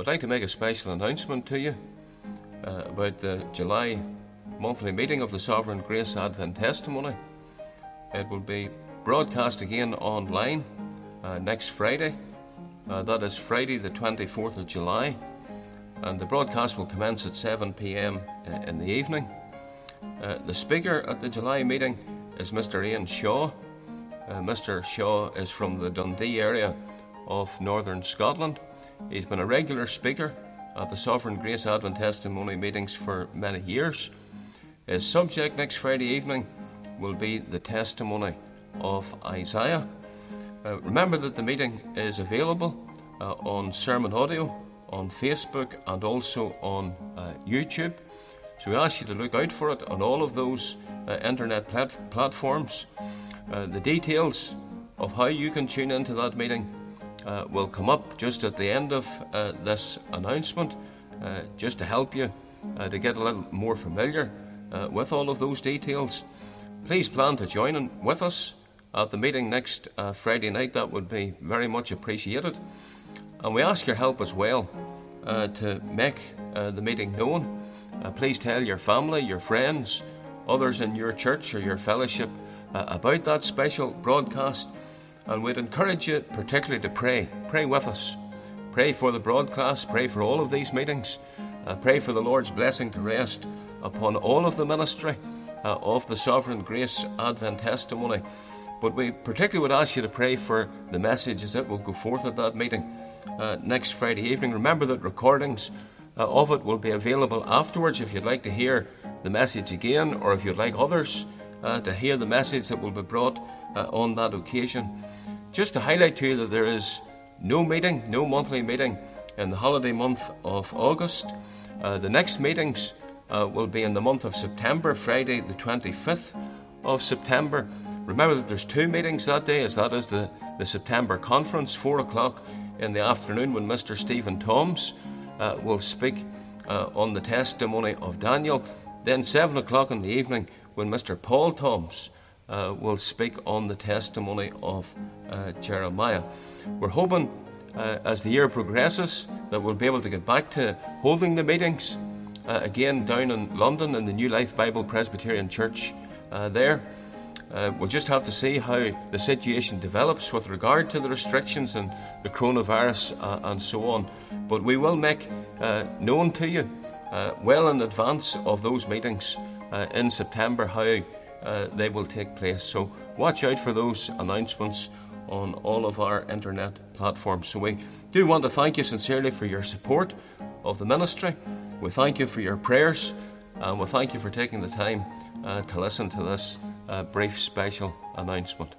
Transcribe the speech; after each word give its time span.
would 0.00 0.06
like 0.06 0.20
to 0.20 0.26
make 0.26 0.42
a 0.42 0.48
special 0.48 0.92
announcement 0.92 1.44
to 1.44 1.58
you 1.58 1.74
uh, 2.66 2.84
about 2.86 3.18
the 3.18 3.44
July 3.52 4.00
monthly 4.58 4.92
meeting 4.92 5.20
of 5.20 5.30
the 5.30 5.38
Sovereign 5.38 5.82
Grace 5.86 6.16
Advent 6.16 6.56
Testimony. 6.56 7.14
It 8.14 8.26
will 8.30 8.40
be 8.40 8.70
broadcast 9.04 9.60
again 9.60 9.92
online 9.92 10.64
uh, 11.22 11.36
next 11.36 11.72
Friday. 11.72 12.14
Uh, 12.88 13.02
that 13.02 13.22
is 13.22 13.36
Friday, 13.36 13.76
the 13.76 13.90
24th 13.90 14.56
of 14.56 14.66
July, 14.66 15.14
and 16.00 16.18
the 16.18 16.24
broadcast 16.24 16.78
will 16.78 16.86
commence 16.86 17.26
at 17.26 17.36
7 17.36 17.74
pm 17.74 18.22
uh, 18.50 18.52
in 18.66 18.78
the 18.78 18.90
evening. 18.90 19.28
Uh, 20.22 20.38
the 20.46 20.54
speaker 20.54 21.04
at 21.10 21.20
the 21.20 21.28
July 21.28 21.62
meeting 21.62 21.98
is 22.38 22.52
Mr. 22.52 22.86
Ian 22.86 23.04
Shaw. 23.04 23.50
Uh, 24.26 24.36
Mr. 24.36 24.82
Shaw 24.82 25.28
is 25.32 25.50
from 25.50 25.76
the 25.76 25.90
Dundee 25.90 26.40
area 26.40 26.74
of 27.26 27.60
northern 27.60 28.02
Scotland. 28.02 28.58
He's 29.08 29.24
been 29.24 29.40
a 29.40 29.46
regular 29.46 29.86
speaker 29.86 30.34
at 30.76 30.90
the 30.90 30.96
Sovereign 30.96 31.36
Grace 31.36 31.66
Advent 31.66 31.96
Testimony 31.96 32.56
meetings 32.56 32.94
for 32.94 33.28
many 33.34 33.60
years. 33.60 34.10
His 34.86 35.06
subject 35.06 35.56
next 35.56 35.76
Friday 35.76 36.06
evening 36.06 36.46
will 36.98 37.14
be 37.14 37.38
the 37.38 37.58
testimony 37.58 38.34
of 38.80 39.14
Isaiah. 39.24 39.88
Uh, 40.64 40.78
remember 40.80 41.16
that 41.16 41.34
the 41.34 41.42
meeting 41.42 41.80
is 41.96 42.18
available 42.18 42.76
uh, 43.20 43.32
on 43.32 43.72
sermon 43.72 44.12
audio, 44.12 44.54
on 44.90 45.08
Facebook, 45.08 45.76
and 45.86 46.04
also 46.04 46.54
on 46.60 46.94
uh, 47.16 47.32
YouTube. 47.46 47.94
So 48.58 48.70
we 48.70 48.76
ask 48.76 49.00
you 49.00 49.06
to 49.06 49.14
look 49.14 49.34
out 49.34 49.50
for 49.50 49.70
it 49.70 49.82
on 49.88 50.02
all 50.02 50.22
of 50.22 50.34
those 50.34 50.76
uh, 51.08 51.18
internet 51.24 51.68
plat- 51.68 51.98
platforms. 52.10 52.86
Uh, 53.50 53.66
the 53.66 53.80
details 53.80 54.54
of 54.98 55.12
how 55.14 55.26
you 55.26 55.50
can 55.50 55.66
tune 55.66 55.90
into 55.90 56.14
that 56.14 56.36
meeting 56.36 56.68
uh, 57.26 57.44
will 57.50 57.66
come 57.66 57.88
up 57.88 58.18
just 58.18 58.44
at 58.44 58.56
the 58.56 58.70
end 58.70 58.92
of 58.92 59.06
uh, 59.32 59.52
this 59.64 59.98
announcement, 60.12 60.76
uh, 61.22 61.40
just 61.56 61.78
to 61.78 61.84
help 61.84 62.14
you 62.14 62.32
uh, 62.78 62.88
to 62.88 62.98
get 62.98 63.16
a 63.16 63.22
little 63.22 63.44
more 63.50 63.76
familiar 63.76 64.30
uh, 64.72 64.88
with 64.90 65.12
all 65.12 65.30
of 65.30 65.38
those 65.38 65.60
details. 65.60 66.24
Please 66.84 67.08
plan 67.08 67.36
to 67.36 67.46
join 67.46 67.76
in 67.76 67.90
with 68.02 68.22
us 68.22 68.54
at 68.94 69.10
the 69.10 69.16
meeting 69.16 69.48
next 69.50 69.88
Friday 70.14 70.50
night. 70.50 70.72
That 70.72 70.90
would 70.90 71.08
be 71.08 71.34
very 71.40 71.68
much 71.68 71.92
appreciated. 71.92 72.58
And 73.44 73.54
we 73.54 73.62
ask 73.62 73.86
your 73.86 73.96
help 73.96 74.20
as 74.20 74.34
well 74.34 74.68
to 75.24 75.80
make 75.84 76.16
the 76.54 76.82
meeting 76.82 77.12
known. 77.12 77.62
please 78.16 78.38
tell 78.38 78.62
your 78.62 78.78
family, 78.78 79.20
your 79.20 79.40
friends, 79.40 80.02
others 80.48 80.80
in 80.80 80.96
your 80.96 81.12
church 81.12 81.54
or 81.54 81.60
your 81.60 81.76
fellowship 81.76 82.30
about 82.72 83.24
that 83.24 83.44
special 83.44 83.90
broadcast 83.90 84.70
and 85.26 85.42
we'd 85.42 85.58
encourage 85.58 86.08
you 86.08 86.20
particularly 86.20 86.80
to 86.82 86.88
pray. 86.88 87.28
Pray 87.48 87.64
with 87.64 87.86
us. 87.86 88.16
Pray 88.72 88.92
for 88.92 89.12
the 89.12 89.20
broadcast. 89.20 89.90
Pray 89.90 90.08
for 90.08 90.22
all 90.22 90.40
of 90.40 90.50
these 90.50 90.72
meetings. 90.72 91.18
Uh, 91.66 91.74
pray 91.76 92.00
for 92.00 92.12
the 92.12 92.22
Lord's 92.22 92.50
blessing 92.50 92.90
to 92.92 93.00
rest 93.00 93.48
upon 93.82 94.16
all 94.16 94.46
of 94.46 94.56
the 94.56 94.66
ministry 94.66 95.16
uh, 95.64 95.76
of 95.82 96.06
the 96.06 96.16
Sovereign 96.16 96.62
Grace 96.62 97.04
Advent 97.18 97.58
Testimony. 97.58 98.22
But 98.80 98.94
we 98.94 99.12
particularly 99.12 99.68
would 99.68 99.78
ask 99.78 99.96
you 99.96 100.02
to 100.02 100.08
pray 100.08 100.36
for 100.36 100.68
the 100.90 100.98
messages 100.98 101.52
that 101.52 101.68
will 101.68 101.78
go 101.78 101.92
forth 101.92 102.24
at 102.24 102.36
that 102.36 102.56
meeting 102.56 102.90
uh, 103.38 103.58
next 103.62 103.92
Friday 103.92 104.22
evening. 104.22 104.52
Remember 104.52 104.86
that 104.86 105.02
recordings 105.02 105.70
uh, 106.16 106.28
of 106.28 106.50
it 106.50 106.64
will 106.64 106.78
be 106.78 106.90
available 106.90 107.44
afterwards 107.46 108.00
if 108.00 108.12
you'd 108.12 108.24
like 108.24 108.42
to 108.42 108.50
hear 108.50 108.88
the 109.22 109.30
message 109.30 109.72
again 109.72 110.14
or 110.14 110.32
if 110.32 110.44
you'd 110.44 110.56
like 110.56 110.74
others 110.76 111.26
uh, 111.62 111.80
to 111.80 111.92
hear 111.92 112.16
the 112.16 112.26
message 112.26 112.68
that 112.68 112.80
will 112.80 112.90
be 112.90 113.02
brought 113.02 113.38
uh, 113.76 113.86
on 113.90 114.14
that 114.16 114.34
occasion. 114.34 115.04
Just 115.52 115.74
to 115.74 115.80
highlight 115.80 116.16
to 116.16 116.28
you 116.28 116.36
that 116.36 116.50
there 116.50 116.66
is 116.66 117.02
no 117.40 117.64
meeting, 117.64 118.02
no 118.08 118.26
monthly 118.26 118.62
meeting 118.62 118.98
in 119.38 119.50
the 119.50 119.56
holiday 119.56 119.92
month 119.92 120.30
of 120.44 120.72
August. 120.74 121.32
Uh, 121.82 121.98
the 121.98 122.10
next 122.10 122.40
meetings 122.40 122.94
uh, 123.30 123.48
will 123.50 123.66
be 123.66 123.82
in 123.82 123.94
the 123.94 124.00
month 124.00 124.24
of 124.24 124.36
September, 124.36 124.94
Friday 124.94 125.40
the 125.40 125.54
25th 125.54 126.38
of 126.84 127.02
September. 127.02 127.68
Remember 128.04 128.34
that 128.34 128.48
there's 128.48 128.64
two 128.64 128.88
meetings 128.88 129.26
that 129.26 129.44
day, 129.44 129.64
as 129.64 129.74
that 129.76 129.92
is 129.92 130.06
the, 130.06 130.30
the 130.58 130.66
September 130.66 131.16
conference, 131.16 131.74
4 131.74 132.00
o'clock 132.00 132.44
in 132.78 132.92
the 132.92 133.00
afternoon 133.00 133.52
when 133.52 133.66
Mr. 133.66 133.96
Stephen 133.96 134.38
Toms 134.38 134.94
uh, 135.38 135.56
will 135.62 135.80
speak 135.80 136.24
uh, 136.68 136.88
on 136.94 137.12
the 137.12 137.20
testimony 137.20 137.94
of 137.96 138.18
Daniel. 138.18 138.62
Then 139.04 139.22
7 139.22 139.56
o'clock 139.56 139.90
in 139.90 140.02
the 140.02 140.08
evening 140.08 140.48
when 140.74 140.90
Mr. 140.90 141.20
Paul 141.20 141.52
Toms 141.52 142.10
uh, 142.50 142.74
will 142.78 142.96
speak 142.96 143.36
on 143.46 143.68
the 143.68 143.76
testimony 143.76 144.50
of 144.62 144.92
uh, 145.30 145.52
Jeremiah. 145.60 146.22
We're 146.80 146.88
hoping 146.88 147.30
uh, 147.76 147.98
as 148.04 148.22
the 148.22 148.30
year 148.30 148.48
progresses 148.48 149.28
that 149.50 149.60
we'll 149.60 149.74
be 149.74 149.86
able 149.86 150.00
to 150.00 150.08
get 150.08 150.26
back 150.26 150.50
to 150.50 150.74
holding 151.00 151.36
the 151.36 151.44
meetings 151.44 151.98
uh, 152.48 152.58
again 152.62 153.06
down 153.06 153.30
in 153.30 153.56
London 153.56 153.94
in 153.94 154.04
the 154.04 154.12
New 154.12 154.28
Life 154.28 154.56
Bible 154.56 154.82
Presbyterian 154.82 155.48
Church 155.48 155.94
uh, 156.32 156.48
there. 156.48 156.82
Uh, 157.52 157.72
we'll 157.78 157.88
just 157.88 158.08
have 158.08 158.24
to 158.24 158.32
see 158.32 158.58
how 158.58 158.90
the 159.10 159.18
situation 159.18 159.80
develops 159.80 160.32
with 160.32 160.48
regard 160.48 160.88
to 160.90 161.00
the 161.00 161.08
restrictions 161.08 161.74
and 161.74 161.92
the 162.22 162.28
coronavirus 162.28 163.16
and 163.44 163.60
so 163.60 163.90
on. 163.90 164.08
But 164.48 164.62
we 164.62 164.76
will 164.76 164.94
make 164.94 165.28
known 165.98 166.30
to 166.32 166.48
you 166.48 166.70
well 167.42 167.68
in 167.68 167.82
advance 167.82 168.36
of 168.44 168.62
those 168.62 168.86
meetings 168.86 169.36
in 169.92 170.10
September 170.10 170.64
how 170.64 171.00
uh, 171.42 171.66
they 171.76 171.88
will 171.88 172.06
take 172.06 172.34
place. 172.36 172.62
So 172.62 172.92
watch 173.16 173.44
out 173.44 173.58
for 173.58 173.72
those 173.72 174.10
announcements 174.18 174.90
on 175.28 175.54
all 175.54 175.86
of 175.86 176.00
our 176.00 176.24
internet 176.30 176.92
platforms. 176.92 177.48
So 177.48 177.58
we 177.58 177.78
do 178.10 178.26
want 178.26 178.42
to 178.42 178.50
thank 178.50 178.76
you 178.76 178.84
sincerely 178.84 179.30
for 179.30 179.46
your 179.46 179.62
support 179.62 180.14
of 180.64 180.78
the 180.78 180.86
ministry. 180.86 181.36
We 181.80 181.90
thank 181.90 182.18
you 182.18 182.26
for 182.26 182.40
your 182.40 182.56
prayers, 182.56 183.14
and 183.56 183.78
we 183.78 183.86
thank 183.86 184.12
you 184.12 184.20
for 184.20 184.30
taking 184.30 184.60
the 184.60 184.68
time 184.68 185.04
uh, 185.44 185.62
to 185.62 185.80
listen 185.80 186.08
to 186.10 186.22
this 186.22 186.58
uh, 186.88 187.04
brief 187.04 187.38
special 187.38 187.94
announcement. 188.16 188.74